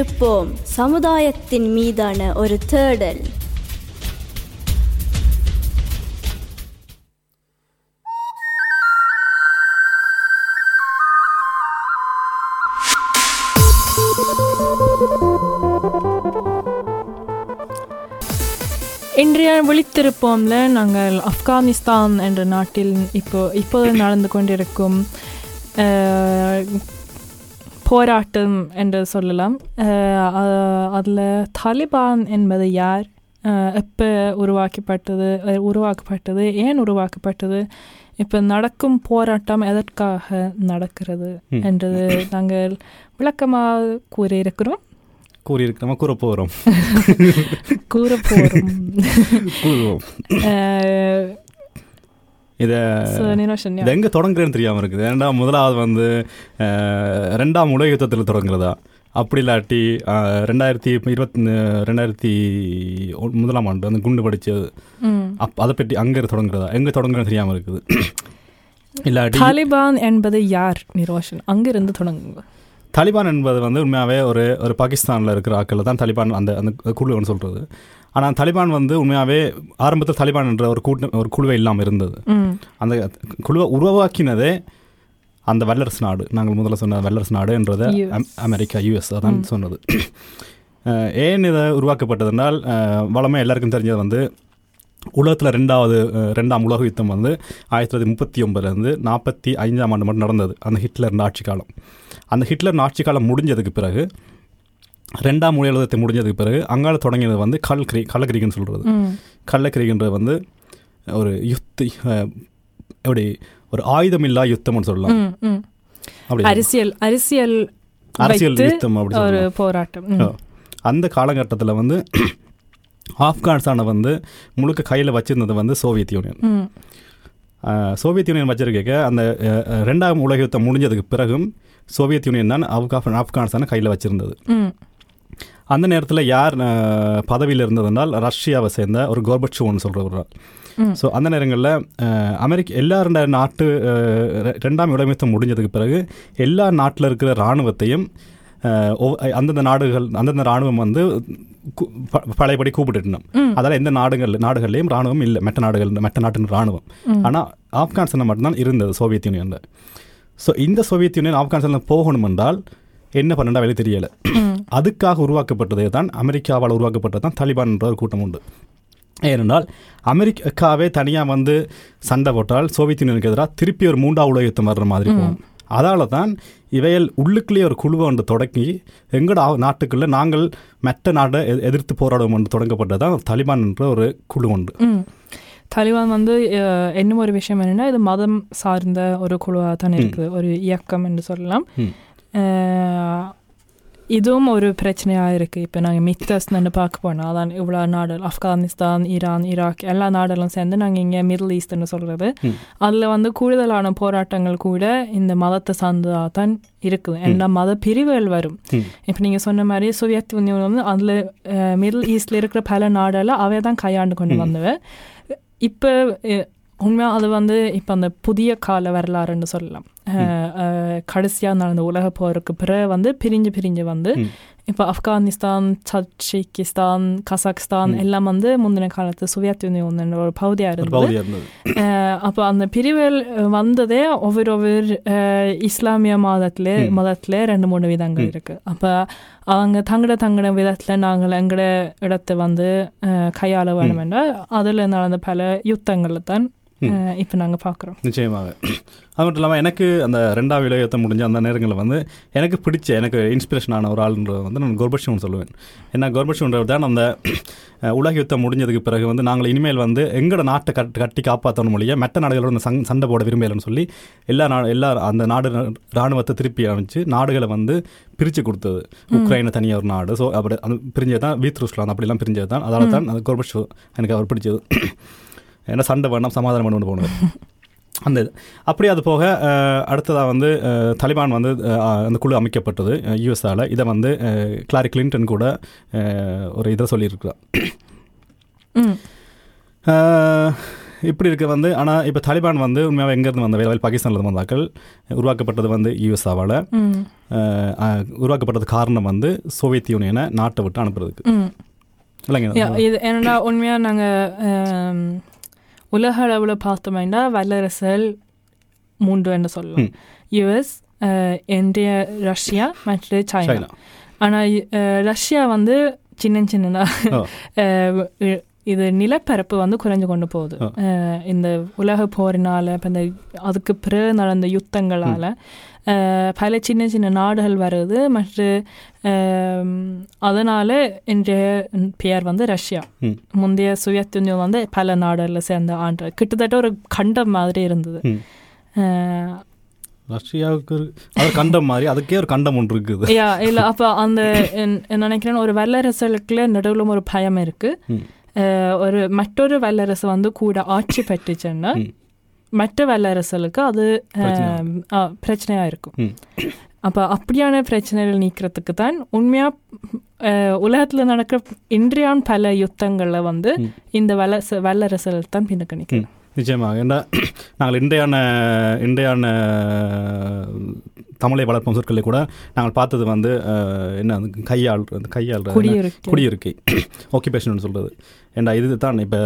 [0.00, 0.50] இருப்போம்.
[0.62, 3.22] சமுதாயத்தின் மீதான ஒரு தேடல்.
[19.22, 24.98] இன்றைய விழித்திருப்போம்ல நாங்கள் ஆப்கானிஸ்தான் என்ற நாட்டில் இப்போ இப்போது நடந்து கொண்டிருக்கும்
[27.90, 29.56] போராட்டம் என்று சொல்லலாம்
[30.92, 31.22] அதில்
[31.58, 33.06] தாலிபான் என்பது யார்
[33.74, 35.28] எப்போ உருவாக்கப்பட்டது
[35.62, 37.66] உருவாக்கப்பட்டது ஏன் உருவாக்கப்பட்டது
[38.16, 41.30] இப்போ நடக்கும் போராட்டம் எதற்காக நடக்கிறது.
[41.62, 42.76] என்றது நாங்கள்
[43.16, 44.80] விளக்கமாக கூறியிருக்கிறோம்
[45.50, 46.50] கூறியிருக்கிறோமா கூற போகிறோம்
[47.88, 48.70] கூற போகிறோம்
[52.60, 52.78] இதை
[53.76, 55.04] இது எங்கே தொடங்குறேன்னு தெரியாமல் இருக்குது.
[55.10, 56.06] ஏன்னா முதலாவது வந்து
[57.36, 58.72] ரெண்டாம் உலக யுத்தத்தில் தொடங்குறதா
[59.14, 59.78] அப்படி இல்லாட்டி
[60.44, 61.40] ரெண்டாயிரத்தி இருபத்தி
[61.88, 62.32] ரெண்டாயிரத்தி
[63.40, 64.66] முதலாம் ஆண்டு அந்த குண்டு படித்தது
[65.00, 65.24] ம்.
[65.36, 66.68] அப் அதை பற்றி அங்கே தொடங்குறதா?
[66.72, 67.80] எங்கே தொடங்குறேன்னு தெரியாமல் இருக்குது.
[69.08, 71.40] இல்லாட்டி தாலிபான் என்பது யார் நிரோஷன்?
[71.44, 72.40] அங்கிருந்து தொடங்குங்க.
[72.94, 76.70] தாலிபான் என்பது வந்து உண்மையாகவே ஒரு ஒரு பாகிஸ்தானில் இருக்கிற ஆட்கள் தான் தாலிபான் அந்த அந்த
[77.00, 77.60] குழுன்னு சொல்கிறது
[78.12, 82.22] ஆனால் தாலிபான் வந்து உண்மையாகவே ஆரம்பத்தில் தாலிபான் என்ற ஒரு கூட்ட ஒரு குழுவே இல்லாமல் இருந்தது.
[82.76, 83.10] அந்த
[83.42, 84.64] குழுவை உருவாக்கினதே
[85.40, 86.26] அந்த வல்லரசு நாடு.
[86.30, 88.10] நாங்கள் முதல்ல சொன்ன வல்லரசு நாடு என்றதை US.
[88.10, 89.80] அம்- அமெரிக்கா யூஎஸ் தான் சொன்னது.
[91.14, 92.60] ஏன் இதை உருவாக்கப்பட்டதுனால்
[93.14, 94.32] வளமே எல்லாருக்கும் தெரிஞ்சது வந்து
[95.12, 96.08] உலகத்தில் ரெண்டாவது
[96.38, 100.56] ரெண்டாம் உலக யுத்தம் வந்து ஆயிரத்தி தொள்ளாயிரத்தி முப்பத்தி ஒன்பதுலேருந்து நாற்பத்தி ஐந்தாம் ஆண்டு மட்டும் நடந்தது.
[100.60, 101.66] அந்த ஹிட்லர் ஆட்சி காலம்.
[102.26, 104.06] அந்த ஹிட்லர் ஆட்சி காலம் முடிஞ்சதுக்கு பிறகு
[105.14, 109.10] ரெண்டாம் யுத்தத்தை முடிஞ்சதுக்கு பிறகு அங்கால தொடங்கியது வந்து கல் கிரி கள்ளக்கிரிக்குன்னு சொல்கிறது ம்.
[109.52, 110.34] கள்ளக்கிரிகின்றது வந்து
[111.06, 111.84] ஒரு யுத்த
[113.02, 113.24] எப்படி
[113.70, 115.18] ஒரு ஆயுதமில்லா யுத்தம்னு சொல்லலாம்.
[116.42, 117.56] அரசியல் அரசியல்
[118.14, 120.06] அரசியல் யுத்தம் அப்படி ஒரு போராட்டம்.
[120.82, 121.96] அந்த காலகட்டத்தில் வந்து
[123.28, 124.12] ஆப்கானிஸ்தானை வந்து
[124.54, 126.38] முழுக்க கையில் வச்சிருந்தது வந்து சோவியத் யூனியன்.
[127.94, 129.22] சோவியத் யூனியன் வச்சிருக்க அந்த
[129.88, 131.46] ரெண்டாம் உலக யுத்தம் முடிஞ்சதுக்கு பிறகும்
[131.88, 134.34] சோவியத் யூனியன் தான் ஆப்கா ஆப்கானிஸ்தானை கையில் வச்சிருந்தது.
[135.74, 136.54] அந்த நேரத்தில் யார்
[137.32, 140.22] பதவியில் இருந்ததுனால் ரஷ்யாவை சேர்ந்த ஒரு கோர்பட்சோன்னு சொல்கிற ஒரு.
[141.00, 141.72] ஸோ அந்த நேரங்களில்
[142.46, 143.66] அமெரிக்க எல்லா ரெண்டு நாட்டு
[144.66, 145.98] ரெண்டாம் உலகயுத்தம் முடிஞ்சதுக்கு பிறகு
[146.46, 148.06] எல்லா நாட்டில் இருக்கிற இராணுவத்தையும்
[149.38, 151.02] அந்தந்த நாடுகள் அந்தந்த இராணுவம் வந்து
[152.40, 153.24] பழையபடி கூப்பிட்டுட்டோம்.
[153.58, 156.84] அதால் எந்த நாடுகள் நாடுகள்லையும் இராணுவம் இல்லை மெட்ட நாடுகள் மெட்ட நாட்டின் இராணுவம்.
[157.28, 157.48] ஆனால்
[157.82, 159.62] ஆப்கானிஸ்தான் மட்டும்தான் இருந்தது சோவியத் யூனியனில்
[160.40, 162.58] ஸோ இந்த சோவியத் யூனியன் ஆப்கானிஸ்தான் போகணும் என்றால்
[163.12, 164.08] என்ன பண்ணண்டா வெளியே தெரியல.
[164.74, 168.40] அதுக்காக உருவாக்கப்பட்டதே தான் அமெரிக்காவால் உருவாக்கப்பட்டது தான் தாலிபான் என்ற ஒரு கூட்டம் உண்டு.
[169.22, 169.66] ஏனென்றால்
[170.04, 171.54] அமெரிக்காவே தனியாக வந்து
[171.98, 175.38] சண்டை போட்டால் சோவியத் யூனியனுக்கு எதிராக திருப்பி ஒரு மூன்றாவது உலக யுத்தம் வர்ற மாதிரி போகும்.
[175.70, 176.30] அதால தான்
[176.68, 178.82] இவையல் உள்ளுக்குள்ளேயே ஒரு குழுவை ஒன்று தொடங்கி
[179.12, 180.50] எங்கட ஆ- நாட்டுக்குள்ளே நாங்கள்
[180.80, 184.72] மற்ற நாட்டை எதிர்த்து போராடுவோம் என்று தொடங்கப்பட்டது தான் தாலிபான் என்ற ஒரு குழு உண்டு.
[185.76, 186.34] தாலிபான் வந்து
[186.94, 190.30] இன்னும் ஒரு விஷயம் என்னன்னா இது மதம் சார்ந்த ஒரு குழுவாக தான் இருக்குது.
[190.30, 191.66] ஒரு இயக்கம் என்று சொல்லலாம்.
[194.16, 199.82] இதுவும் ஒரு பிரச்சனையாக இருக்குது இப்போ நாங்கள் மித்தஸ்ன்னு பார்க்க போனால் அதான் இவ்வளோ நாடுகள் ஆப்கானிஸ்தான் ஈரான் ஈராக்
[199.92, 202.28] எல்லா நாடுகளும் சேர்ந்து நாங்கள் இங்கே மிடில் ஈஸ்ட்னு சொல்கிறது.
[202.86, 204.84] அதில் வந்து கூடுதலான போராட்டங்கள் கூட
[205.18, 206.54] இந்த மதத்தை சார்ந்ததாக தான்
[206.88, 208.58] இருக்குது எல்லா மத பிரிவுகள் வரும்.
[209.08, 211.16] இப்போ நீங்கள் சொன்ன மாதிரி சோவியத் யூனியன் வந்து அதில்
[211.84, 214.42] மிடில் ஈஸ்டில் இருக்கிற பல நாடெல்லாம் அவை தான் கையாண்டு கொண்டு.
[214.44, 214.74] வந்தவ
[215.68, 215.92] இப்போ
[216.80, 219.86] உண்மையாக அது வந்து இப்போ அந்த புதிய கால வரலாறுன்னு சொல்லலாம்
[221.06, 224.12] கடைசியாக நடந்த உலக போருக்கு பிறகு வந்து பிரிஞ்சு பிரிஞ்சு வந்து.
[224.68, 227.92] இப்போ ஆப்கானிஸ்தான் தஜிகிஸ்தான் கசாக்ஸ்தான்.
[228.00, 229.88] எல்லாம் வந்து முந்தின காலத்து சோவியத் யூனியன்
[230.20, 231.16] ஒரு பகுதியாக ஒரு இருந்தது
[232.22, 234.96] அப்போ அந்த பிரிவுகள் அஹ், வந்ததே ஒவ்வொரு ஒவ்வொரு
[235.68, 236.76] இஸ்லாமிய மதத்திலே.
[236.96, 238.28] மதத்திலே ரெண்டு மூணு விதங்கள்.
[238.28, 238.92] இருக்கு அப்போ
[239.48, 241.62] அவங்க தங்கட தங்கட விதத்தில் நாங்கள் எங்கட
[242.00, 242.68] இடத்தை வந்து
[243.38, 246.46] கையாள வேணுமென்றால் அதில் நடந்த பல யுத்தங்களில் தான்
[247.22, 248.48] இப்போ நாங்கள் பார்க்குறோம் நிச்சயமாக.
[249.16, 251.96] அது மட்டும் இல்லாமல் எனக்கு அந்த ரெண்டாவது விளையாட்ட முடிஞ்ச அந்த நேரங்களில் வந்து
[252.38, 255.50] எனக்கு பிடிச்ச எனக்கு இன்ஸ்பிரேஷனான ஒரு ஆளுன்றது வந்து நான் கோர்பட்ஷன் சொல்லுவேன்.
[255.94, 257.02] ஏன்னா கோர்பட்ஷன்றது தான் அந்த
[258.00, 262.24] உலக யுத்தம் முடிஞ்சதுக்கு பிறகு வந்து நாங்கள் இனிமேல் வந்து எங்களோட நாட்டை கட் கட்டி காப்பாற்றணும் மொழியா மெட்ட
[262.24, 263.84] நாடுகளோட சங் சண்டை போட விரும்பலைன்னு சொல்லி
[264.32, 265.50] எல்லா நா எல்லா அந்த நாடு
[265.96, 267.76] இராணுவத்தை திருப்பி அமைச்சு நாடுகளை வந்து
[268.20, 268.80] பிரித்து கொடுத்தது.
[269.18, 270.12] உக்ரைனை தனியாக ஒரு நாடு.
[270.20, 273.58] ஸோ அப்படி அது பிரிஞ்சது தான் வீத் ருஸ்லான் அப்படிலாம் பிரிஞ்சது தான் அதனால தான் அந்த கோர்பட்ஷ்
[273.98, 274.60] எனக்கு அவர் பிடிச்சது.
[275.70, 277.10] ஏன்னா சண்டை வேணாம் சமாதானம் பண்ணணும் போனது
[278.00, 278.30] அந்த இது.
[278.66, 279.22] அப்படி அது போக
[279.88, 280.48] அடுத்ததாக வந்து
[281.00, 281.50] தாலிபான் வந்து
[282.00, 283.64] அந்த குழு அமைக்கப்பட்டது யூஎஸ்ஆல.
[283.74, 284.10] இதை வந்து
[284.70, 285.44] கிளாரி கிளின்டன் கூட
[286.58, 287.38] ஒரு இதை சொல்லியிருக்கிறார்.
[289.84, 290.52] அஹ்,
[291.10, 294.64] இப்படி இருக்க வந்து ஆனால் இப்போ தாலிபான் வந்து உண்மையாக எங்கேருந்து வந்த வேலை பாகிஸ்தானில் வந்தாக்கள்
[295.18, 296.56] உருவாக்கப்பட்டது வந்து யூஎஸ்ஆவால்.
[298.20, 301.24] உருவாக்கப்பட்டது காரணம் வந்து சோவியத் யூனியனை நாட்டை விட்டு அனுப்புறதுக்கு.
[302.24, 305.04] இல்லைங்க இது என்னடா உண்மையாக நாங்கள்
[305.90, 308.06] உலக அளவில் பார்த்தோம்னா வல்லரசல்
[309.00, 309.88] மூன்று என்று சொல்லலாம்.
[310.38, 310.72] யுஎஸ்
[311.58, 311.94] இந்தியா
[312.28, 313.68] ரஷ்யா மற்றும் சைனா
[314.24, 314.54] ஆனால்
[315.10, 315.76] ரஷ்யா வந்து
[316.22, 317.26] சின்ன சின்னதாக.
[318.62, 320.56] இது நிலப்பரப்பு வந்து குறைஞ்சு கொண்டு போகுது.
[321.24, 323.06] இந்த உலக போரினால இப்போ இந்த
[323.40, 325.32] அதுக்கு பிறகு நடந்த யுத்தங்களால
[325.86, 328.08] அஹ், பல சின்ன சின்ன நாடுகள் வருது.
[328.08, 328.64] மற்றும்
[329.02, 332.82] அஹ், அதனால இன்றைய பெயர் வந்து ரஷ்யா.
[333.32, 336.12] முந்தைய சுவியத் யூனியன் வந்து பல நாடுகளில் சேர்ந்த ஆண்டு.
[336.14, 338.00] கிட்டத்தட்ட ஒரு கண்டம் மாதிரி இருந்தது.
[340.10, 341.92] ரஷ்யாவுக்கு ஒரு- அது கண்டம் மாதிரி.
[341.92, 343.40] அதுக்கே ஒரு கண்டம் ஒன்று இருக்குது.
[343.40, 344.48] இல்லை அப்போ அந்த
[344.88, 347.78] நினைக்கிறேன் ஒரு வல்லரசுகளுக்குள்ள நடுவில் ஒரு பயம் இருக்கு.
[347.86, 347.92] ம்.
[347.94, 348.19] அஹ்,
[348.80, 351.72] ஒரு மற்றொரு வல்லரசு வந்து கூட ஆட்சி பெற்றுச்சுன்னா.
[352.52, 353.84] மற்ற வல்லரசுகளுக்கு அது
[355.22, 355.96] பிரச்சனையா இருக்கும்.
[356.80, 359.46] அப்போ அப்படியான பிரச்சனைகள் நீக்கிறதுக்கு தான் உண்மையா
[360.24, 361.38] அஹ், உலகத்துல நடக்கிற
[361.70, 363.52] இன்றையான் பல யுத்தங்கள்ல வந்து.
[363.92, 366.08] இந்த வல்லரசு வல்லரசுகள் தான் பின்னுக்கு நிற்கும்
[366.40, 366.82] நிச்சயமாக.
[366.84, 366.98] ஏன்னா
[367.60, 368.14] நாங்கள் இன்றையான
[368.88, 369.24] இன்றையான
[371.24, 372.18] தமிழை வளர்ப்போம் சொற்களை கூட
[372.56, 373.30] நாங்கள் பார்த்தது வந்து
[374.02, 374.18] என்ன
[374.50, 374.84] கையாள்
[375.16, 375.44] கையாள்
[376.12, 376.52] குடியிருக்கு.
[377.16, 377.90] ஆக்கிபேஷன் சொல்கிறது
[378.38, 379.20] ஏண்டா இது தான் இப்போ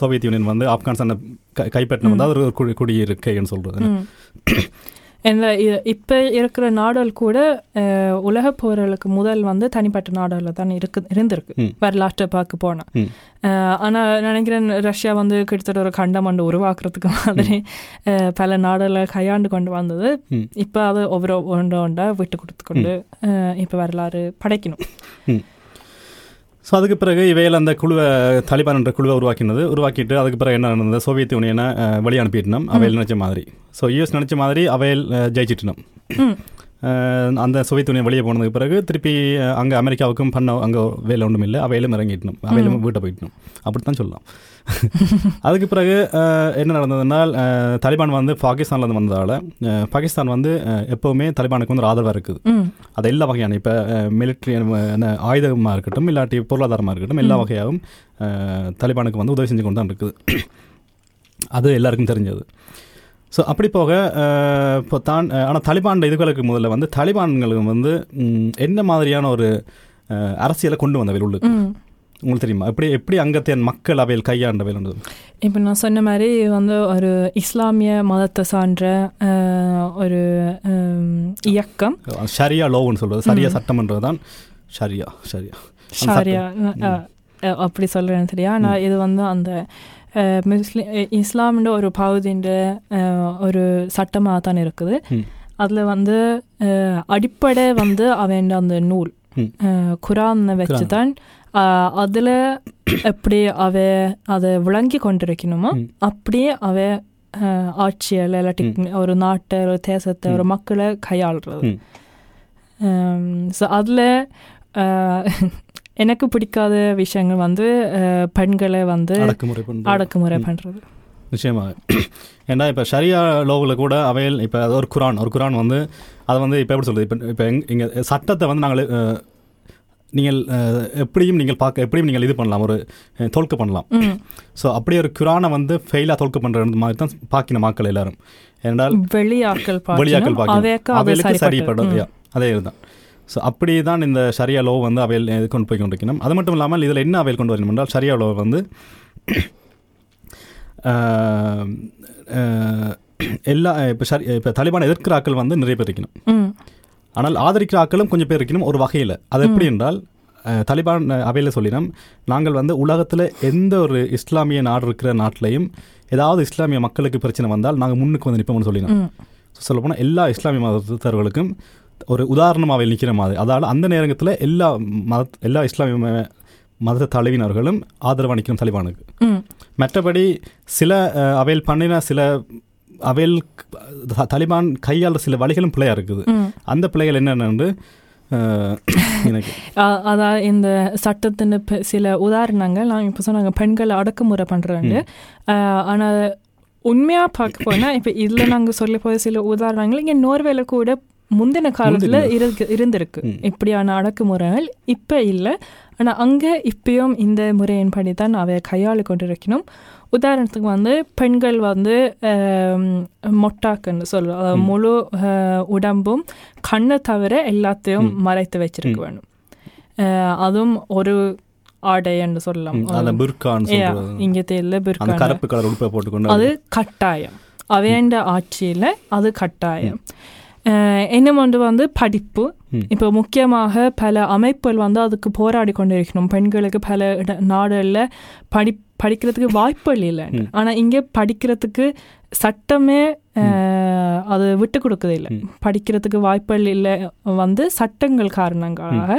[0.00, 1.16] சோவியத் யூனியன் வந்து ஆப்கானிஸ்தானை
[1.76, 3.90] கைப்பற்றின வந்து அது ஒரு குடி குடியிருக்கைன்னு சொல்கிறது
[5.20, 5.26] ம்.
[5.28, 7.38] என்ன இ- இப்ப இருக்கிற நாடுகள் கூட
[7.74, 11.54] அஹ், உலகப் போர்களுக்கு முதல் வந்து தனிப்பட்ட நாடுகளில் தான் இருக்கு இருந்திருக்கு.
[11.78, 13.08] வரலாற்றை பார்க்க போனா ம்.
[13.42, 17.56] அஹ், ஆனா நினைக்கிறேன் ரஷ்யா வந்து கிட்டத்தட்ட ஒரு கண்டம் ஒன்று உருவாக்குறதுக்கு மாதிரி
[18.34, 20.08] பல நாடுகளை கையாண்டு கொண்டு வந்தது.
[20.60, 22.92] இப்ப அது ஒவ்வொரு ஒன்று ஒன்றா விட்டு கொடுத்து கொண்டு
[23.58, 24.84] இப்ப வரலாறு படைக்கணும்
[26.70, 28.04] ஸோ அதுக்கு பிறகு இவையில் அந்த குழுவை
[28.48, 29.62] தாலிபான் என்ற குழுவை உருவாக்கினது.
[29.70, 31.02] உருவாக்கிட்டு அதுக்கு பிறகு என்ன நடந்தது?
[31.02, 31.66] சோவியத் யூனியனை
[32.00, 33.42] வழி அனுப்பிட்டோம் அவையில் நினச்ச மாதிரி.
[33.78, 35.80] ஸோ யூஎஸ் நினச்ச மாதிரி அவையில் அஹ், ஜெயிச்சிட்டோம்
[36.20, 36.34] ம்.
[36.34, 36.36] அஹ்,
[37.44, 39.12] அந்த சோவியத் யூனியன் வெளியே போனதுக்கு பிறகு திருப்பி
[39.60, 43.34] அங்கே அமெரிக்காவுக்கும் பண்ண அங்கே வேலை ஒன்றும் இல்லை அவையிலும் இறங்கிட்டணும் அவையிலும் வீட்டை போயிட்டணும்
[43.66, 44.24] அப்படித்தான் சொல்லலாம்.
[45.48, 45.94] அதுக்கு பிறகு
[46.60, 47.30] என்ன நடந்ததுனால்
[47.84, 49.34] தாலிபான் வந்து பாகிஸ்தான்லேருந்து வந்ததால்
[49.94, 50.50] பாகிஸ்தான் வந்து
[50.94, 52.40] எப்போவுமே தாலிபானுக்கு வந்து ஒரு ஆதரவாக இருக்குது.
[52.98, 53.74] அது எல்லா வகையான இப்போ
[54.20, 54.54] மிலிட்ரி
[55.30, 57.38] ஆயுதமாக இருக்கட்டும் இல்லாட்டி பொருளாதாரமாக இருக்கட்டும் எல்லா.
[57.42, 57.80] வகையாகவும்
[58.82, 60.14] தாலிபானுக்கு வந்து உதவி செஞ்சு கொண்டு தான் இருக்குது.
[61.58, 62.42] அது எல்லாருக்கும் தெரிஞ்சது.
[63.32, 63.90] ஸோ அப்படி போக
[64.82, 67.92] இப்போ தான் ஆனால் தாலிபான் இதுகளுக்கு முதல்ல வந்து தாலிபான்களுக்கு வந்து
[68.66, 69.48] என்ன மாதிரியான ஒரு
[70.46, 71.50] அரசியலை கொண்டு வந்தவை உள்ளுக்கு.
[72.22, 72.66] உங்களுக்கு தெரியுமா?
[72.70, 74.88] எப்படி எப்படி அங்கத்தியன் மக்கள் அவையில் கையாண்டவையில்
[75.46, 77.10] இப்போ நான் சொன்ன மாதிரி வந்து ஒரு
[77.42, 78.90] இஸ்லாமிய மதத்தை சான்ற
[80.02, 80.20] ஒரு
[81.52, 81.96] இயக்கம்.
[82.36, 84.18] ஷரியா லோவுன்னு சொல்கிறது சரியா சட்டம்ன்றது தான்
[84.78, 85.56] ஷரியா ஷரியா.
[86.02, 86.42] ஷாரியா
[87.66, 89.50] அப்படி சொல்கிறேன்னு தெரியா ஆனால் இது வந்து அந்த
[90.52, 90.88] முஸ்லிம்
[91.20, 92.48] இஸ்லாம்ன்ற ஒரு பகுதின்ற
[93.46, 93.62] ஒரு
[93.96, 94.96] சட்டமாக தான் இருக்குது.
[95.62, 96.16] அதில் வந்து
[97.14, 99.10] அடிப்படை வந்து அவன் அந்த நூல்
[100.06, 100.84] குரானை வச்சு.
[100.94, 101.12] தான்
[102.02, 102.34] அதில்
[103.10, 103.84] எப்படி அவ
[104.34, 105.70] அதை விளங்கி கொண்டிருக்கணுமோ.
[106.08, 106.78] அப்படியே அவ
[107.84, 108.64] ஆட்சியல் இல்லாட்டி
[109.02, 111.70] ஒரு நாட்டை ஒரு தேசத்தை ஒரு மக்களை கையாளுறது.
[113.58, 114.06] ஸோ அதில்
[116.04, 117.66] எனக்கு பிடிக்காத விஷயங்கள் வந்து
[118.38, 119.14] பெண்களை வந்து
[119.94, 120.80] அடக்குமுறை பண்ணுறது
[121.34, 121.72] நிச்சயமாக.
[122.52, 125.78] ஏன்னா இப்போ ஷரியா லோவில் கூட அவையில் இப்போ அது ஒரு குரான் ஒரு குரான் வந்து
[126.30, 128.82] அதை வந்து இப்போ எப்படி சொல்கிறது இப்போ இப்போ எங் இங்கே சட்டத்தை வந்து நாங்கள்
[130.18, 130.38] நீங்கள்
[131.04, 132.62] எப்படியும் நீங்கள் பார்க்க எப்படியும் நீங்கள் இது பண்ணலாம்.
[132.66, 132.76] ஒரு
[133.36, 133.86] தோல்க்க பண்ணலாம்.
[134.60, 138.16] ஸோ அப்படி ஒரு குரானை வந்து ஃபெயிலாக தோல்க்க பண்ணுறது மாதிரி தான் பாக்கின மக்கள் எல்லாரும்.
[138.64, 141.92] ஏனென்றால் வெளியாக்கள் வெளியாக்கள் பார்க்கணும் சரிப்படும்.
[142.38, 142.78] அதே இதுதான்.
[143.30, 147.04] ஸோ அப்படி தான் இந்த ஷரியா லோ வந்து அவையில் கொண்டு போய் கொண்டிருக்கணும் அது மட்டும் இல்லாமல் இதில்
[147.04, 148.60] என்ன அவையில் கொண்டு வரணும் என்றால் ஷரியா லோ வந்து
[153.52, 156.46] எல்லா இப்போ சரி இப்போ தலிபான் எதிர்க்கிற ஆட்கள் வந்து நிறைய பேர் இருக்கணும்
[157.14, 159.14] ஆனால் ஆதரிக்கிற ஆட்களும் கொஞ்சம் பேர் இருக்கணும் ஒரு வகையில்.
[159.28, 159.98] அது எப்படி என்றால்
[160.68, 161.88] தாலிபான் அவையில் சொல்லினோம்
[162.24, 165.66] நாங்கள் வந்து உலகத்தில் எந்த ஒரு இஸ்லாமிய நாடு இருக்கிற நாட்டிலையும்
[166.10, 168.94] ஏதாவது இஸ்லாமிய மக்களுக்கு பிரச்சனை வந்தால் நாங்கள் முன்னுக்கு வந்து நிற்போம்னு சொல்லினோம்.
[168.98, 169.10] ம்.
[169.60, 171.50] சொல்லப்போனால் எல்லா இஸ்லாமிய மதத்தவர்களுக்கும்
[172.12, 173.36] ஒரு உதாரணமாக அவையில் நிற்கிற மாதிரி.
[173.44, 174.68] அதாவது அந்த நேரத்தில் எல்லா
[175.12, 176.12] மத எல்லா இஸ்லாமிய
[176.88, 177.78] மத தலைவினர்களும்
[178.10, 179.02] ஆதரவாக நிற்கும் தலிபானுக்கு.
[179.82, 180.24] மற்றபடி
[180.78, 181.00] சில
[181.42, 182.20] அவையில் பண்ணின சில
[183.10, 183.38] அவையில்
[184.34, 186.22] தலிபான் கையாள சில வழிகளும் பிழையாக இருக்குது.
[186.74, 187.68] அந்த பிழைகள் என்னென்னு
[190.10, 190.68] அதான் இந்த
[191.04, 191.56] சட்டத்தின்
[191.92, 194.94] சில உதாரணங்கள் நான் இப்போ சொன்னாங்க பெண்களை அடக்குமுறை பண்ணுறாங்க
[195.92, 196.20] ஆனால்
[196.84, 200.94] உண்மையாக பார்க்க போனால் இப்போ இதில் நாங்கள் சொல்ல போகிற சில உதாரணங்கள் இங்கே நோர்வேல கூட
[201.38, 202.18] முந்தின காலத்தில்.
[202.36, 203.20] இருக்கு இருந்திருக்கு.
[203.48, 205.52] இப்படியான அடக்குமுறைகள் இப்போ இல்லை.
[205.98, 209.64] ஆனால் அங்கே இப்பயும் இந்த முறையின்படி தான் அவை கையாளு கொண்டிருக்கணும்.
[210.16, 211.96] உதாரணத்துக்கு வந்து பெண்கள் வந்து
[213.42, 214.64] மொட்டாக்குன்னு சொல்லுவோம்.
[214.70, 214.94] முழு
[215.76, 216.24] உடம்பும்
[216.70, 218.08] கண்ணை தவிர எல்லாத்தையும்.
[218.28, 218.98] மறைத்து வச்சிருக்க.
[219.04, 219.28] வேணும்
[220.46, 221.14] அதுவும் ஒரு
[221.92, 222.80] ஆடை என்று சொல்லலாம்
[224.26, 224.78] இங்க தெரியல
[225.94, 227.36] போட்டுக்கொண்டு அது கட்டாயம்.
[227.76, 230.00] அவையண்ட ஆட்சியில் அது கட்டாயம்.
[231.16, 232.44] இன்னும் ஒன்று வந்து படிப்பு.
[232.94, 236.28] இப்போ முக்கியமாக பல அமைப்புகள் வந்து அதுக்கு போராடி கொண்டிருக்கணும்.
[236.34, 237.08] பெண்களுக்கு பல
[237.52, 238.10] நாடுகளில்
[238.54, 240.26] படி படிக்கிறதுக்கு வாய்ப்புகள் இல்லை.
[240.58, 241.84] ஆனால் இங்கே படிக்கிறதுக்கு
[242.42, 243.00] சட்டமே
[244.32, 245.30] அது விட்டு கொடுக்குது இல்லை.
[245.66, 246.94] படிக்கிறதுக்கு வாய்ப்புகள் இல்லை
[247.40, 249.16] வந்து சட்டங்கள் காரணங்களாக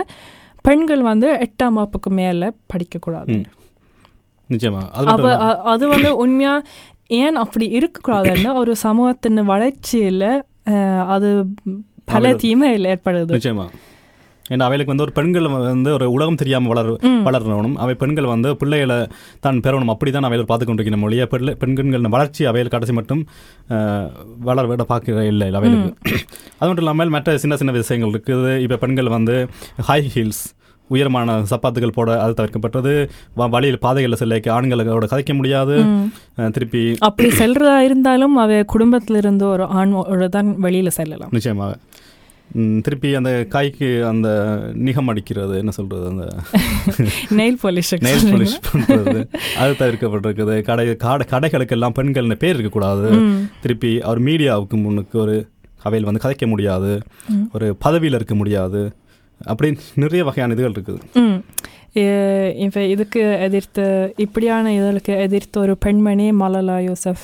[0.68, 3.36] பெண்கள் வந்து எட்டாம் வகுப்புக்கு மேலே படிக்கக்கூடாது.
[4.50, 5.28] அது அப்ப
[5.74, 6.54] அது வந்து உண்மையா
[7.24, 10.26] ஏன் அப்படி இருக்கக்கூடாதுன்னு ஒரு சமூகத்தின் வளர்ச்சியில
[11.16, 11.30] அது
[12.12, 13.32] பல தீமைகள் ஏற்படுது.
[13.38, 13.66] நிச்சயமா.
[14.54, 16.94] ஏன்னா அவைகளுக்கு வந்து ஒரு பெண்கள் வந்து ஒரு உலகம் தெரியாமல் வளர.
[17.28, 17.76] வளரணும்.
[17.84, 18.98] அவை பெண்கள் வந்து பிள்ளைகளை
[19.46, 19.92] தான் பெறணும்.
[19.94, 21.26] அப்படி தான் அவைகள் பார்த்து கொண்டிருக்கணும் மொழிய.
[21.34, 23.22] பிள்ளை பெண்களின் வளர்ச்சி அவைகள் கடைசி மட்டும்
[24.48, 25.92] வளர விட பார்க்க இல்லை அவைகளுக்கு.
[26.60, 28.52] அது மட்டும் இல்லாமல் மற்ற சின்ன சின்ன விஷயங்கள் இருக்குது.
[28.66, 29.38] இப்போ பெண்கள் வந்து
[29.90, 30.44] ஹை ஹீல்ஸ்
[30.92, 33.10] உயரமான சப்பாத்துகள் போட அது தவிர்க்கப்பட்டது.
[33.38, 35.86] வ- வழியில் பாதைகளில் செல்லைக்கு ஆண்களோட கதைக்க முடியாது.
[36.52, 41.30] திருப்பி அப்படி செல்றதா இருந்தாலும் அவ குடும்பத்துல இருந்து ஒரு ஆணோட தான் வெளியில செல்லலாம்.
[41.32, 41.78] நிச்சயமாக.
[42.82, 46.28] திருப்பி அந்த காய்க்கு அந்த நிகம் அடிக்கிறது என்ன சொல்றது அந்த
[47.30, 49.28] நெயில் பாலிஷ் நெயில் பாலிஷ் பண்றது.
[49.58, 50.62] அது தவிர்க்கப்பட்டிருக்குது.
[50.62, 53.10] கடை கடை கடைகளுக்கெல்லாம் பெண்கள்னு பேர் இருக்கக்கூடாது.
[53.62, 55.48] திருப்பி அவர் மீடியாவுக்கு முன்னுக்கு ஒரு
[55.84, 57.00] அவையில் வந்து கதைக்க முடியாது.
[57.54, 58.92] ஒரு பதவியில் இருக்க முடியாது.
[59.46, 61.02] அப்படி நிறைய வகையான இதுகள் இருக்குது.
[62.66, 63.86] இப்ப இதுக்கு எதிர்த்து
[64.18, 67.24] இப்படியான இதழுக்கு எதிர்த்து ஒரு பெண்மணி மலலா யூசப்.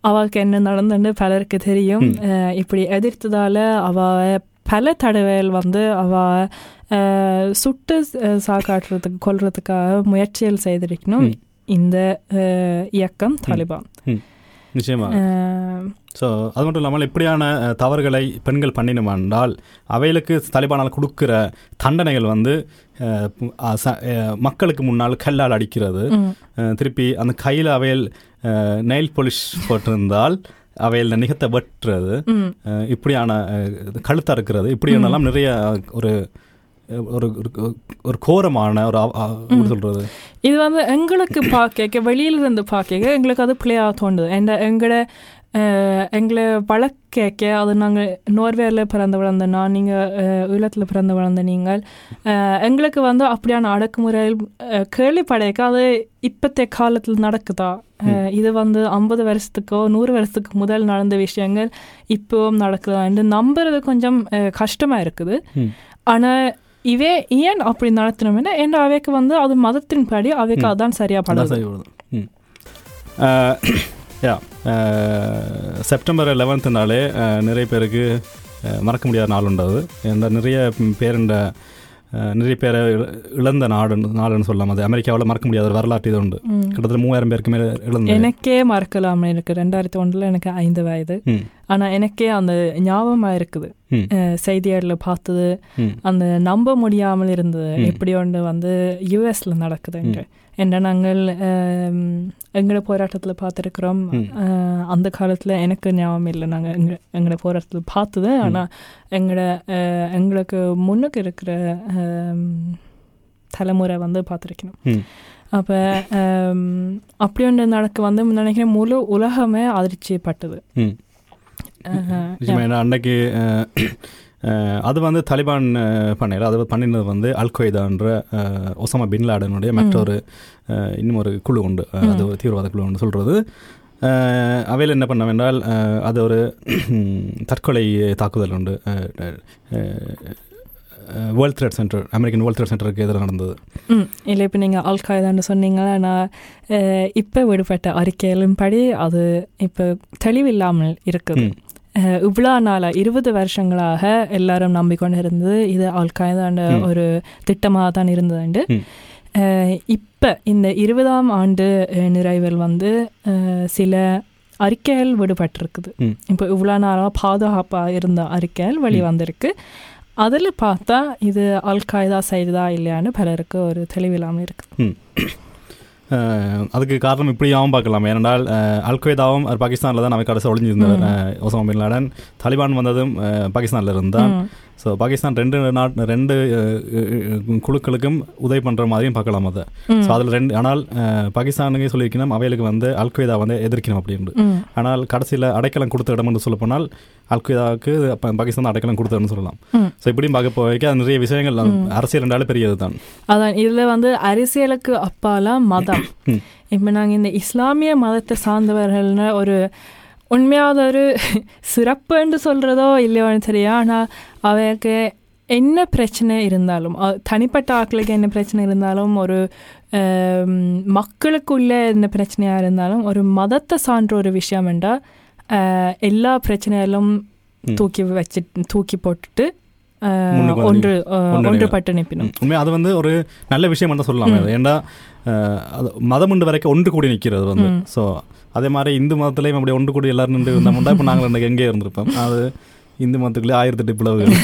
[0.00, 2.06] அவளுக்கு என்ன நடந்துன்னு பலருக்கு தெரியும்.
[2.54, 6.46] இப்படி எதிர்த்ததால அவ பல தடவைகள் வந்து அவ
[7.50, 7.96] சுட்டு
[8.46, 11.32] சாக்காட்டுறதுக்கு கொல்றதுக்காக முயற்சிகள் செய்திருக்கணும்.
[11.64, 12.20] இந்த
[12.90, 13.86] இயக்கம் தாலிபான்.
[14.76, 15.08] நிச்சயமா.
[16.18, 17.42] ஸோ அது மட்டும் இல்லாமல் இப்படியான
[17.82, 19.52] தவறுகளை பெண்கள் பண்ணினோமென்றால்
[19.96, 21.32] அவைகளுக்கு தலிபானால் கொடுக்கிற
[21.84, 22.54] தண்டனைகள் வந்து
[24.46, 26.04] மக்களுக்கு முன்னால் கல்லால் அடிக்கிறது.
[26.80, 28.04] திருப்பி அந்த கையில் அவையில்
[28.90, 30.36] நெயில் பாலிஷ் போட்டிருந்தால்
[30.86, 32.14] அவையில் நிகத்தை வெட்டுறது.
[32.94, 33.32] இப்படியான
[34.08, 35.48] கழுத்தாக இருக்கிறது இப்படியானலாம் நிறைய
[36.00, 36.12] ஒரு
[37.10, 37.26] ஒரு
[38.04, 38.98] ஒரு- கோரமான ஒரு
[39.68, 40.02] சொல்றது?
[40.42, 41.70] இது வந்து எங்களுக்கு பார்க்க
[42.06, 44.28] வெளியில இருந்து பார்க்க எங்களுக்கு அது பிள்ளையாக தோணுது.
[44.32, 44.96] எந்த எங்களோட
[45.54, 47.24] அஹ், எங்களை வளர்க்க
[47.58, 50.12] அது நாங்கள் நோர்வேல பிறந்து வளர்ந்த நான் நீங்கள்
[50.50, 51.80] ஈழத்தில் பிறந்து வளர்ந்த நீங்கள்
[52.62, 54.36] எங்களுக்கு வந்து அப்படியான அடக்குமுறைகள்
[54.68, 55.82] அஹ், கேள்விப்படைக்க அது
[56.22, 57.70] இப்போத்தைய காலத்தில் நடக்குதா?
[58.34, 61.68] இது வந்து ஐம்பது வருஷத்துக்கோ நூறு வருஷத்துக்கு முதல் நடந்த விஷயங்கள்
[62.10, 65.36] இப்போவும் நடக்குதான்னு நம்புறது கொஞ்சம் அஹ், கஷ்டமா இருக்குது.
[66.06, 66.44] ஆனால்
[66.84, 67.10] இவே
[67.42, 70.70] ஏன் அப்படி நடத்தணும்னா ஏன்னா அவைக்கு வந்து அது மதத்தின்படி அவைக்கு ம்.
[70.70, 71.52] அதான் சரியா அதான் படுது.
[71.52, 71.90] சரி வருது
[74.24, 74.34] யா
[75.82, 77.00] செப்டம்பர் லெவன்த்துனாலே
[77.42, 78.02] நிறைய பேருக்கு
[78.82, 80.58] மறக்க முடியாத நாள் உண்டாது இந்த நிறைய
[81.00, 81.34] பேருண்ட
[82.32, 86.38] நிறைய பேரை இழ- இழந்த நாடு நாடுன்னு சொல்லலாம் அது அமெரிக்காவில் மறக்க முடியாத ஒரு வரலாற்று இது உண்டு.
[86.66, 89.22] கிட்டத்தட்ட மூவாயிரம் பேருக்கு மேலே இழந்த எனக்கே மறக்கலாம்.
[89.28, 91.16] எனக்கு ரெண்டாயிரத்தி ஒன்றில் எனக்கு ஐந்து வயது.
[91.72, 92.52] ஆனால் எனக்கே அந்த
[92.86, 93.68] ஞாபகமாக இருக்குது.
[94.44, 95.46] செய்தியாளர்ல பார்த்தது
[96.10, 97.72] அந்த நம்ப முடியாமல் இருந்தது.
[97.90, 98.72] எப்படி ஒன்று வந்து
[99.12, 100.22] யூஎஸ்ல நடக்குதுங்க
[100.62, 101.20] என்ன நாங்கள்
[102.58, 104.00] எங்களோட போராட்டத்தில் பார்த்துருக்குறோம்.
[104.94, 106.46] அந்த காலத்தில் எனக்கு ஞாபகம் இல்லை.
[106.54, 108.30] நாங்கள் எங்க எங்களோட போராட்டத்தில் பார்த்தது.
[108.46, 108.68] ஆனால்
[109.18, 109.44] எங்களோட
[110.18, 111.52] எங்களுக்கு முன்னுக்கு இருக்கிற
[113.50, 115.06] தலைமுறை வந்து பார்த்துருக்கணும்.
[115.58, 115.78] அப்போ
[117.24, 120.58] அப்படி ஒன்று நடக்க வந்து நினைக்கிறேன் முழு உலகமே அதிர்ச்சிப்பட்டது
[121.86, 123.14] ம் அஹ், நிச்சயமா ஏன்னா அன்னைக்கு
[124.82, 125.66] அது வந்து தலிபான்
[126.20, 128.06] பண்ணல அது பண்ணினது வந்து அல் கொய்தான்ற
[128.78, 130.16] ஒசாமா பின் லாடனுடைய மற்றொரு
[130.96, 131.84] இன்னும் ஒரு குழு உண்டு.
[132.04, 133.34] அது ஒரு தீவிரவாத குழு உண்டு சொல்கிறது
[134.68, 136.38] அவையில் என்ன பண்ண வேண்டால் அஹ், அது ஒரு
[137.50, 137.84] தற்கொலை
[138.16, 138.74] தாக்குதல் உண்டு.
[141.36, 143.54] World trade centre American world trade சென்டருக்கு எதிராக நடந்தது.
[144.26, 146.28] இல்லை இப்போ நீங்கள் அல் காய்தான்னு சொன்னீங்களா நான்
[147.14, 149.22] இப்போ விடுபட்ட அறிக்கைகளின்படி அது
[149.60, 149.84] இப்போ
[150.18, 151.46] தெளிவில்லாமல் இருக்குது.
[152.24, 156.82] இவ்வளோ நாளாக இருபது வருஷங்களாக எல்லாரும் நம்பிக்கொண்டு இருந்தது இது அல் காய்தாண்ட ம்.
[156.82, 157.04] ஒரு
[157.46, 158.62] திட்டமாக தான் இருந்ததுண்டு.
[159.88, 161.66] இப்போ இந்த இருபதாம் ஆண்டு
[162.08, 162.90] நிறைவில் வந்து
[163.70, 163.94] சில
[164.60, 165.90] அறிக்கைகள் விடுபட்டிருக்குது.
[166.28, 169.06] இப்போ இவ்வளோ நாளாக பாதுகாப்பாக இருந்த அறிக்கைகள் வெளி ம்.
[169.08, 169.50] வந்திருக்கு
[170.18, 174.88] அதில் பார்த்தா இது அல் காய்தா செய்ததா இல்லையான்னு பலருக்கு ஒரு தெளிவில்லாமல் இருக்குது
[176.72, 178.44] அதுக்கு காரணம் இப்படியாகவும் பார்க்கலாம் ஏனென்றால்
[178.86, 180.48] அல்கொய்தாவும் பாகிஸ்தானில் தான் நம்ம கடைசி.
[181.08, 182.08] அஹ், ஒசாமா பின் லாடன்
[182.42, 183.12] தாலிபான் வந்ததும்
[183.52, 184.32] பாகிஸ்தானில் இருந்தான்.
[184.82, 186.34] ஸோ பாகிஸ்தான் ரெண்டு நாட் ரெண்டு
[187.66, 189.62] குழுக்களுக்கும் உதவி பண்ணுற மாதிரியும் பார்க்கலாம் அதை.
[190.04, 190.80] ஸோ அதில் ரெண்டு ஆனால்
[191.36, 194.56] பாகிஸ்தானுக்கு சொல்லியிருக்கணும் அவைகளுக்கு வந்து அல்கொய்தா வந்து எதிர்க்கணும் அப்படின்ட்டு ம்.
[194.80, 196.86] ஆனால் கடைசியில் அடைக்கலம் கொடுத்த இடம் என்று சொல்ல போனால்
[197.30, 197.92] அல்கொய்தாவுக்கு
[198.40, 199.58] பாகிஸ்தான் அடைக்கலம் கொடுத்ததுன்னு சொல்லலாம்.
[200.02, 201.58] ஸோ இப்படியும் பார்க்க போய்க்க அது நிறைய விஷயங்கள்.
[201.98, 202.96] அரசியல் என்றாலே பெரியது தான்
[203.28, 206.04] அதான் இதில் வந்து அரசியலுக்கு அப்பால மதம்.
[206.74, 209.56] இப்போ நாங்கள் இந்த இஸ்லாமிய மதத்தை சார்ந்தவர்கள்னு ஒரு
[210.32, 211.02] உண்மையாவது ஒரு
[211.72, 214.06] சிறப்புன்னு சொல்கிறதோ இல்லையோன்னு தெரியும் ஆனால்
[214.42, 214.94] அவருக்கு
[215.48, 219.38] என்ன பிரச்சனை இருந்தாலும் தனிப்பட்ட ஆட்களுக்கு என்ன பிரச்சனை இருந்தாலும் ஒரு
[220.98, 225.02] மக்களுக்குள்ள என்ன பிரச்சனையாக இருந்தாலும் ஒரு மதத்தை சார்ந்த ஒரு விஷயம் என்றால்
[226.10, 227.10] எல்லா பிரச்சனைகளும்
[227.64, 227.76] ம்.
[227.76, 228.40] தூக்கி வச்சு
[228.72, 229.44] தூக்கி போட்டுட்டு
[230.68, 230.92] ஒன்று.
[231.48, 233.10] ஒன்றுபட்டு நிற்பினும் உண்மையாக அது வந்து ஒரு
[233.48, 234.48] நல்ல விஷயம் தான் சொல்லலாம்.
[234.56, 234.72] ஏன்னா
[235.78, 237.68] அது மதம் உண்டு வரைக்கும் ஒன்று கூடி நிற்கிறது வந்து.
[237.94, 238.02] ஸோ
[238.54, 242.10] அதே மாதிரி இந்து மதத்துலேயும் அப்படி ஒன்று கூடி எல்லாரும் நின்று இருந்தோம்னா இப்போ நாங்கள் இன்னைக்கு எங்கே இருந்திருப்போம்.
[242.22, 242.40] அது
[242.98, 244.34] இந்து மதத்துக்குள்ளே ஆயிரத்தெட்டு பிளவுகள்.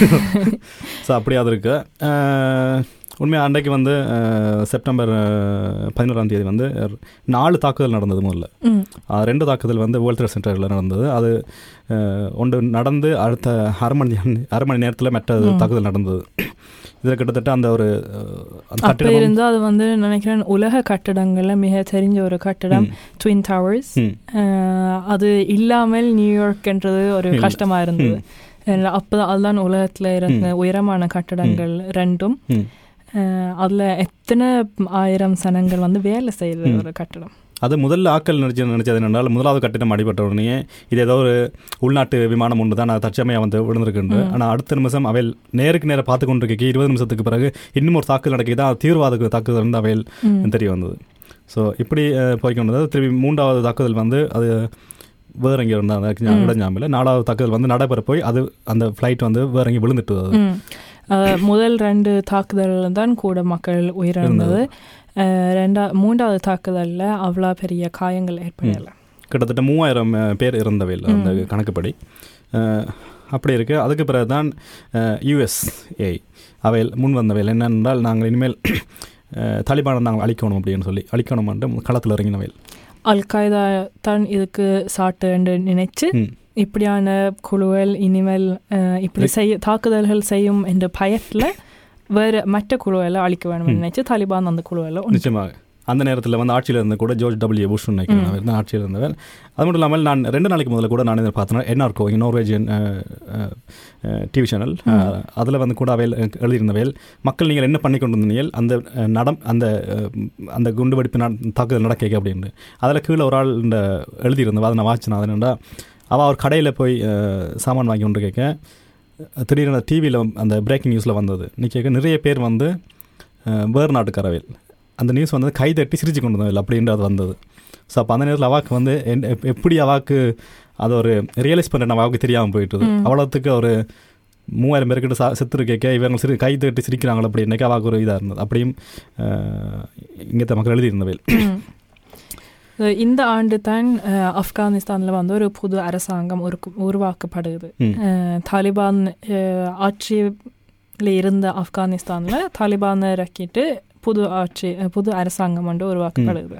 [1.06, 1.74] ஸோ அப்படி அது இருக்கு.
[2.06, 2.80] அஹ்,
[3.18, 3.92] உண்மையாக அன்றைக்கு வந்து
[4.64, 5.12] செப்டம்பர்
[5.96, 6.66] பதினோராம் தேதி வந்து
[7.28, 8.46] நாலு தாக்குதல் நடந்தது முதல்ல.
[9.24, 11.06] ரெண்டு தாக்குதல் வந்து வேர்ல்ட் ட்ரேட் சென்டரில் நடந்தது.
[11.10, 11.30] அது
[12.36, 13.48] ஒன்று நடந்து அடுத்த
[13.80, 14.16] அரை மணி
[14.50, 15.32] அரை மணி நேரத்தில் மற்ற.
[15.56, 16.22] தாக்குதல் நடந்தது.
[17.02, 17.86] இதில் கிட்டத்தட்ட அந்த ஒரு
[18.72, 22.86] அப்போ கட்டிடம் இருந்து அது வந்து நினைக்கிறேன் உலக கட்டடங்கள்ல மிக தெரிஞ்ச ஒரு கட்டடம்
[23.22, 23.92] ட்வின் டவர்ஸ்
[25.14, 27.42] அது இல்லாமல் நியூயார்க்ன்றது ஒரு இல்ல.
[27.46, 28.18] கஷ்டமா இருந்தது.
[28.98, 32.36] அப்பதான் அதுதான் உலகத்துல இருந்த உயரமான கட்டடங்கள் ரெண்டும்.
[33.62, 34.48] அதுல எத்தனை
[35.02, 36.72] ஆயிரம் சனங்கள் வந்து வேலை செய்யுது.
[36.80, 37.34] ஒரு கட்டடம்.
[37.66, 40.56] அது முதல்ல ஆக்கள் நினச்சி நினச்சது என்னென்றால் முதலாவது கட்டிடம் அடிபட்ட உடனே
[40.92, 41.34] இது ஏதோ ஒரு
[41.86, 44.20] உள்நாட்டு விமானம் ஒன்று தான் தற்சமையாக வந்து விழுந்திருக்குண்டு.
[44.34, 47.48] ஆனால் அடுத்த நிமிஷம் அவையில் நேருக்கு நேரம் பார்த்து கொண்டிருக்க இருபது நிமிஷத்துக்கு பிறகு
[47.80, 50.04] இன்னும் ஒரு தாக்குதல் நடக்குது அது தீவிரவாத தாக்குதல் வந்து அவையில்.
[50.56, 50.96] தெரிய வந்தது.
[51.54, 52.02] ஸோ இப்படி
[52.42, 54.48] போய்க்கு வந்தது திருப்பி மூன்றாவது தாக்குதல் வந்து அது
[55.44, 56.04] வேற எங்கே இருந்தால்.
[56.44, 56.86] இடஞ்சாமில்.
[56.96, 58.40] நாலாவது தாக்குதல் வந்து நடைபெற போய் அது
[58.72, 60.16] அந்த ஃப்ளைட் வந்து வேற எங்கே விழுந்துட்டு
[61.48, 64.58] முதல் ரெண்டு தாக்குதல்ல தான் கூட மக்கள் உயிரிழந்தது.
[65.58, 68.92] ரெண்டா மூன்றாவது தாக்குதல்ல அவ்வளோ பெரிய காயங்கள் ஏற்படலை.
[69.30, 71.30] கிட்டத்தட்ட மூவாயிரம் பேர் இறந்தவையில் அந்த.
[71.52, 71.92] கணக்குப்படி.
[73.36, 73.74] அப்படி இருக்கு.
[73.84, 74.48] அதுக்கு பிறகு தான்
[75.30, 76.10] யுஎஸ்ஏ
[76.68, 78.56] அவையில் முன் வந்தவையில் என்னென்றால் நாங்கள் இனிமேல்
[79.68, 82.56] தாலிபானை நாங்கள் அழிக்கணும் அப்படின்னு சொல்லி அழிக்கணும் என்று களத்தில் இறங்கினவையில்
[83.10, 83.62] அல் காய்தா
[84.06, 86.06] தான் இதுக்கு சாட்டு என்று நினைச்சு.
[86.62, 87.08] இப்படியான
[87.48, 88.46] குழுக்கள் இனிமேல்
[89.06, 91.46] இப்படி செய்ய தாக்குதல்கள் செய்யும் என்ற பயத்தில்
[92.10, 93.78] வேறு மற்ற குழுக்களை அழிக்க வேண்டும் ம்.
[93.78, 95.50] நினைச்சு தாலிபான் அந்த குழுவில் ஒன்று நிச்சயமாக
[95.88, 99.12] அந்த நேரத்தில் வந்து ஆட்சியில் இருந்த கூட ஜோர்ஜ் டபிள்யூ புஷ் நினைக்கிறேன் தான் ஆட்சியில் இருந்தவர்
[99.50, 102.66] அது மட்டும் இல்லாமல் நான் ரெண்டு நாளைக்கு முதல்ல கூட நான் இதை பார்த்தேன் என்ஆர்கோ நார்வேஜியன்
[104.32, 104.74] டிவி சேனல்
[105.36, 106.92] அதில் வந்து கூட அவையில் எழுதியிருந்தவையில்
[107.24, 108.76] மக்கள் நீங்கள் என்ன பண்ணி கொண்டு இருந்தீர்கள் அந்த
[109.16, 109.66] நடம் அந்த
[110.52, 112.50] அந்த குண்டு வெடிப்பு நட- தாக்குதல் நடக்க அப்படின்னு
[112.82, 113.52] அதில் கீழே ஒரு ஆள்
[114.24, 115.52] எழுதியிருந்தவா அதை நான் வாட்சினேன் அது
[116.10, 116.94] அவள் அவர் கடையில் போய்
[117.62, 118.42] சாமான் வாங்கி கொண்டு கேட்க
[119.48, 121.44] திடீர்னு டிவியில் அந்த பிரேக்கிங் நியூஸில் வந்தது.
[121.74, 122.68] கேட்க நிறைய பேர் வந்து
[123.76, 124.48] வேறு நாட்டுக்காரவில்.
[125.02, 127.34] அந்த நியூஸ் வந்து கை தட்டி சிரிச்சு கொண்டு வந்ததில்லை அப்படின்றது வந்தது.
[127.92, 128.94] ஸோ அப்போ அந்த நேரத்தில் அவாக்கு வந்து
[129.52, 130.18] எப்படி அவாக்கு
[130.84, 131.12] அது ஒரு
[131.46, 132.86] ரியலைஸ் பண்ணுற அவாவுக்கு தெரியாமல் போயிட்டுது.
[133.06, 133.70] அவ்வளோத்துக்கு ஒரு
[134.48, 138.40] மூவாயிரம் பேர்கிட்ட சா செத்துரு கேட்க இவங்க சிறு கை தட்டி சிரிக்கிறாங்களோ அப்படின்னாக்க அவாக்கு ஒரு இதாக இருந்தது.
[138.44, 138.74] அப்படியும்
[140.32, 141.22] இங்கே மக்கள் எழுதியிருந்தவையில்
[142.98, 143.88] இந்த ஆண்டு தான்
[144.34, 147.68] ஆப்கானிஸ்தானில் வந்து ஒரு புது அரசாங்கம் ஒரு உருவாக்கப்படுது
[148.48, 149.00] தாலிபான்
[149.86, 150.32] ஆட்சியில்
[151.14, 153.64] இருந்த ஆப்கானிஸ்தானில் தாலிபானை இறக்கிட்டு
[154.00, 156.56] புது ஆட்சி புது அரசாங்கம் வந்து உருவாக்கப்படுது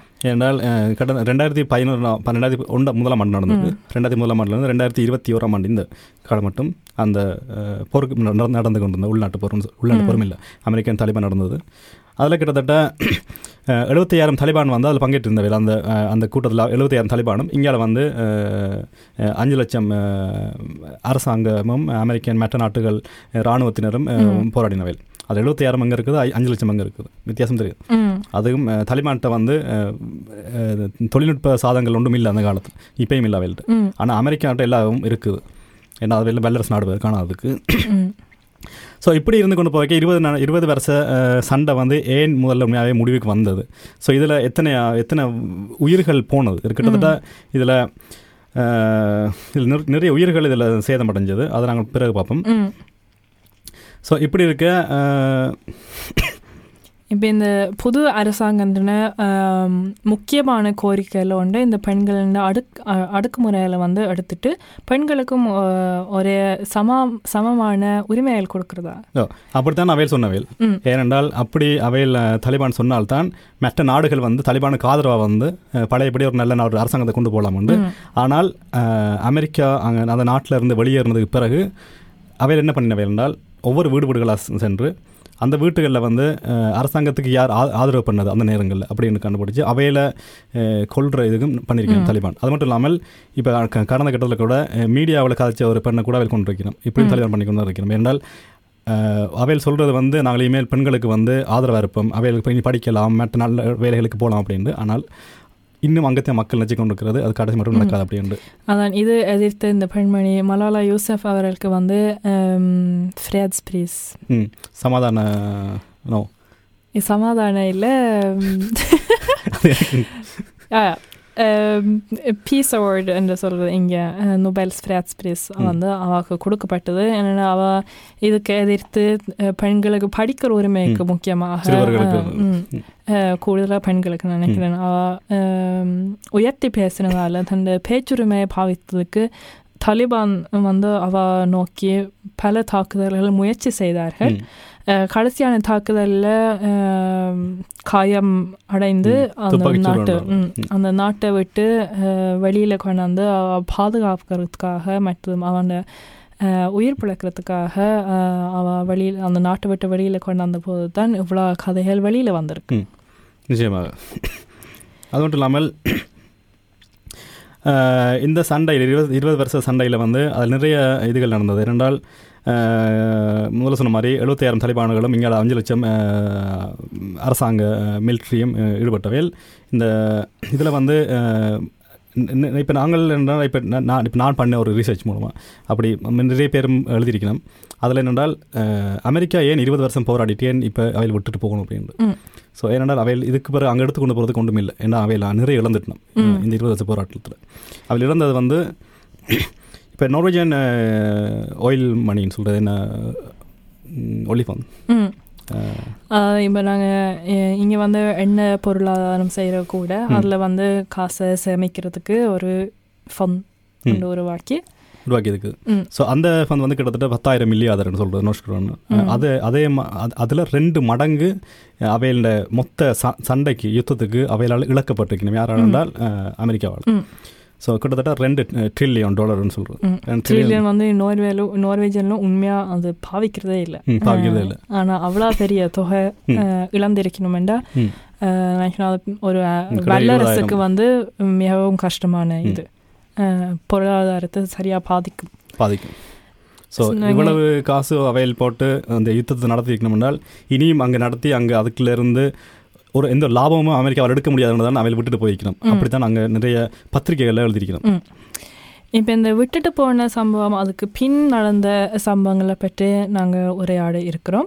[0.65, 3.71] அஹ், கடந்த ரெண்டாயிரத்தி பதினொன்று பன்னெண்டாயிரத்தி ஒன்று முதலாம் ஆண்டு நடந்தது.
[3.93, 5.85] ரெண்டாயிரத்தி முதலாம் ஆண்டுலேருந்து ரெண்டாயிரத்தி இருபத்தி ஓராம் ஆண்டு இந்த
[6.23, 7.19] காலம் மட்டும் அந்த
[7.91, 10.07] போருக்கு நட- நடந்து கொண்டிருந்த உள்நாட்டு போர் உள்நாட்டு.
[10.07, 11.59] போரும் இல்லை அமெரிக்கன் தாலிபான் நடந்தது
[12.19, 12.75] அதில் கிட்டத்தட்ட
[13.95, 15.73] 75000 தாலிபான் வந்து அதில் பங்கேற்று இருந்தவை அந்த
[16.13, 18.03] அந்த கூட்டத்தில் 75000 தாலிபானும் இந்தியாவில் வந்து
[19.43, 19.89] அஞ்சு லட்சம்
[21.11, 22.99] அரசாங்கமும் அமெரிக்கன் மற்ற நாட்டுகள்
[23.49, 24.07] இராணுவத்தினரும்.
[24.57, 24.95] போராடினவை
[25.31, 27.09] அது 75000 அங்கே இருக்குது அஞ்சு லட்சம் அங்கே இருக்குது.
[27.31, 27.79] வித்தியாசம் தெரியுது.
[28.39, 29.55] அதுவும் தாலிபான்கிட்ட வந்து
[31.15, 32.77] தொழில்நுட்ப சாதனங்கள் ஒன்றும் இல்லை அந்த காலத்தில்.
[33.05, 33.89] இப்பயும் இல்லை அவையில்ட்டு ம்.
[34.03, 35.41] ஆனால் அமெரிக்காட்ட எல்லாவும் இருக்குது.
[36.03, 37.51] ஏன்னா அது வெளில வல்லரசு நாடு காணாததுக்கு
[37.95, 38.09] ம்.
[39.05, 40.89] ஸோ இப்படி இருந்து கொண்டு போய்க்க இருபது இருபது வருஷ
[41.43, 43.63] சண்டை வந்து ஏன் முதல்ல உண்மையாகவே முடிவுக்கு வந்தது?
[44.05, 45.25] ஸோ இதில் எத்தனை எத்தனை
[45.79, 46.61] உயிர்கள் போனது?
[46.61, 47.11] கிட்டத்தட்ட
[47.53, 47.75] இதில்
[49.53, 51.49] இதில் நிற- நிறைய உயிர்கள் இதில் சேதமடைஞ்சது.
[51.49, 52.43] அதை நாங்கள் பிறகு பார்ப்போம்.
[54.09, 54.67] ஸோ இப்படி இருக்க
[57.11, 57.47] இப்போ இந்த
[57.83, 58.93] புது அரசாங்கத்தின
[60.13, 62.81] முக்கியமான கோரிக்கையில் ஒன்று இந்த பெண்களின் அடுக்
[63.19, 64.51] அடக்குமுறையில் வந்து எடுத்துட்டு
[64.85, 65.47] பெண்களுக்கும்
[66.19, 66.37] ஒரே
[66.75, 66.99] சம
[67.33, 68.95] சமமான உரிமைகள் கொடுக்குறதா?
[69.53, 70.47] அப்படித்தான் அவையில் சொன்னவையில்
[70.93, 75.49] ஏனென்றால் அப்படி அவையில் தலிபான் சொன்னால்தான் மற்ற நாடுகள் வந்து தலிபானுக்கு ஆதரவாக வந்து
[75.95, 77.77] பழையபடி ஒரு நல்ல நாடு அரசாங்கத்தை கொண்டு போகலாம் உண்டு.
[78.25, 78.51] ஆனால்
[79.31, 81.61] அமெரிக்கா அங்கே அந்த நாட்டில் இருந்து வெளியேறினதுக்கு பிறகு
[82.45, 83.37] அவையில் என்ன பண்ணினவை என்றால்
[83.69, 84.89] ஒவ்வொரு வீடு வீடுகளாக சென்று
[85.41, 86.25] அந்த வீட்டுகளில் வந்து
[86.75, 90.03] அரசாங்கத்துக்கு யார் ஆ- ஆதரவு பண்ணது அந்த நேரங்களில் அப்படின்னு கண்டுபிடிச்சு அவையில்
[90.87, 92.37] கொள்கிற இதுக்கும் பண்ணியிருக்கணும் தலிபான்.
[92.41, 92.97] அது மட்டும் இல்லாமல்
[93.35, 93.51] இப்போ
[93.87, 94.57] கடந்த கட்டத்தில் கூட
[94.97, 98.21] மீடியாவில் கதைச்ச ஒரு பெண்ணை கூட அவையில் கொண்டு வைக்கணும் இப்படியும் தலிபான் பண்ணி கொண்டு இருக்கணும் என்றால்
[99.37, 102.11] அவையில் சொல்கிறது வந்து நாங்கள் இனிமேல் பெண்களுக்கு வந்து ஆதரவாக இருப்போம்.
[102.13, 104.75] அவைகளுக்கு போய் படிக்கலாம் மற்ற நல்ல வேலைகளுக்கு போகலாம் அப்படின்ட்டு.
[104.77, 105.03] ஆனால்
[105.83, 108.39] இன்னும் அங்கத்தையும் மக்கள் நினச்சி கொண்டு இருக்கிறது அது கடைசி மட்டும் நடக்காது அப்படின்ட்டு.
[108.69, 111.99] அதான் இது எதிர்த்து இந்த பெண்மணி மலாலா யூசப் அவர்களுக்கு வந்து
[113.23, 113.99] ஃப்ரேட்ஸ் ப்ரீஸ்.
[114.29, 114.49] ம்.
[114.75, 115.25] சமாதான
[116.05, 116.21] நோ
[116.95, 117.93] சமாதானம் இல்லை
[122.45, 124.03] பீஸ் அவார்டு என்று சொல்கிறது இங்கே
[124.45, 125.15] நொபெல்ஸ் ஃப்ரேட்ஸ்
[125.63, 127.63] வந்து அவளுக்கு கொடுக்கப்பட்டது என்னென்னா அவ
[128.21, 129.05] இதுக்கு எதிர்த்து
[129.61, 131.61] பெண்களுக்கு படிக்கிற உரிமைக்கு முக்கியமாக
[133.41, 134.95] கூடுதலாக பெண்களுக்கு நினைக்கிறேன் அவ
[135.37, 135.95] அஹ்,
[136.33, 139.23] உயர்த்தி பேசினதால தன் பேச்சுரிமையை பாவித்ததுக்கு
[139.85, 140.33] தலிபான்
[140.65, 141.17] வந்து அவ
[141.51, 141.91] நோக்கி
[142.37, 144.35] பல தாக்குதல்கள் முயற்சி செய்தார்கள்
[145.11, 146.27] கடைசியான தாக்குதலில்
[147.85, 148.33] காயம்
[148.67, 149.15] அடைந்து
[149.47, 150.15] அந்த நாட்டு
[150.71, 151.65] அந்த நாட்டை விட்டு
[152.41, 153.25] வெளியில் கொண்டாந்து
[153.73, 155.73] பாதுகாக்கிறதுக்காக மற்றும் அவன்
[156.75, 157.77] உயிர் பிழைக்கிறதுக்காக
[158.59, 162.79] அவ வெளியில் அந்த நாட்டை விட்டு வெளியில் கொண்டாந்த போது தான் இவ்வளோ கதைகள் வெளியில் வந்திருக்கு.
[163.49, 163.89] நிச்சயமாக.
[165.13, 165.69] அது மட்டும் இல்லாமல்
[168.23, 170.77] இந்த சண்டையில் இருபது இருபது வருஷ சண்டையில் வந்து அதில் நிறைய
[171.09, 171.61] இதுகள் நடந்தது.
[171.61, 172.28] இரண்டால் அஹ்,
[173.57, 175.85] முதல்ல சொன்ன மாதிரி எழுபத்தாயிரம் தலிபான்களும் இங்கே அஞ்சு லட்சம்
[177.27, 177.63] அரசாங்க
[178.07, 179.31] மிலிட்ரியும் ஈடுபட்டவையில்.
[179.75, 179.87] இந்த
[180.57, 180.97] இதில் வந்து
[182.61, 185.33] இப்போ நாங்கள் என்றால் இப்போ நான் இப்போ நான் பண்ண ஒரு ரீசர்ச் மூலமாக
[185.71, 185.89] அப்படி
[186.31, 187.41] நிறைய பேரும் எழுதியிருக்கணும்
[187.85, 188.33] அதில் என்னென்றால்
[189.11, 192.17] அமெரிக்கா ஏன் இருபது வருஷம் போராடிட்டு ஏன் இப்போ அவையில் விட்டுட்டு போகணும் அப்படின்ட்டு.
[192.61, 194.75] ஸோ ஏனென்றால் அவையில் இதுக்கு பிறகு அங்கே எடுத்து கொண்டு போகிறதுக்கு ஒன்றும் இல்லை.
[194.87, 196.01] ஏன்னா அவையில் நிறைய இழந்துட்டோம்.
[196.23, 196.35] ம்.
[196.45, 197.39] இந்த இருபது வருஷ போராட்டத்தில்.
[197.89, 198.59] அவையில் இழந்தது வந்து
[199.99, 200.53] இப்போ நார்வேஜியன்
[201.67, 202.73] ஆயில் மணின்னு சொல்கிறது என்ன?
[204.31, 204.61] ஒலிஃபான்
[206.45, 207.17] இப்போ நாங்கள்
[207.63, 212.51] இங்கே வந்து எண்ணெய் பொருளாதாரம் செய்கிற கூட அதில் வந்து காசை சேமிக்கிறதுக்கு ஒரு
[213.07, 213.41] ஃபண்ட்
[213.85, 214.59] கொண்டு உருவாக்கி
[215.07, 215.83] உருவாக்கியதுக்கு ம்.
[215.97, 218.69] ஸோ அந்த ஃபண்ட் வந்து கிட்டத்தட்ட பத்தாயிரம் மில்லி ஆதாரம்னு சொல்கிறது நோஷ்குரோன்
[219.15, 219.63] அது அதே
[220.23, 221.31] அதில் ரெண்டு மடங்கு
[221.91, 222.91] அவையோட மொத்த
[223.29, 225.41] சண்டைக்கு யுத்தத்துக்கு அவையால் இழக்கப்பட்டிருக்கணும்.
[225.41, 225.93] யாரால் என்றால்
[226.39, 226.87] அமெரிக்காவால்.
[227.63, 228.43] ஸோ கிட்டத்தட்ட ரெண்டு
[228.77, 230.21] ட்ரில்லியன் டாலர்னு சொல்கிறது ம்.
[230.27, 233.81] ட்ரில்லியன் வந்து நார்வேலும் நார்வேஜன்லும் உண்மையாக அது பாவிக்கிறதே இல்லை.
[234.07, 234.59] பாவிக்கிறதே இல்லை.
[234.79, 236.03] ஆனால் அவ்வளோ பெரிய தொகை
[236.79, 237.57] இழந்திருக்கணுமெண்டா
[239.29, 239.41] ஒரு
[239.91, 240.57] வல்லரசுக்கு.
[240.67, 240.87] வந்து
[241.41, 242.65] மிகவும் கஷ்டமான இது.
[243.73, 245.33] பொருளாதாரத்தை சரியாக பாதிக்கும்.
[245.59, 245.97] பாதிக்கும்.
[246.77, 248.67] ஸோ இவ்வளவு காசு அவையில் போட்டு
[248.97, 250.19] அந்த யுத்தத்தை நடத்தி வைக்கணும் என்றால்
[250.49, 252.25] இனியும் அங்கே நடத்தி அங்கே அதுக்குள்ள இருந்து
[252.95, 256.57] ஒரு எந்த லாபமும் அமெரிக்காவில் எடுக்க முடியாதுன்னு அவையில் விட்டுட்டு போய்க்கணும் அப்படித்தான் அங்கே நிறைய
[256.93, 258.03] பத்திரிகைகளில் எழுதியிருக்கணும் ம்.
[258.93, 261.69] இப்போ இந்த விட்டுட்டு போன சம்பவம் அதுக்கு பின் நடந்த
[262.05, 264.47] சம்பவங்களை பற்றி நாங்கள் உரையாட இருக்கிறோம்.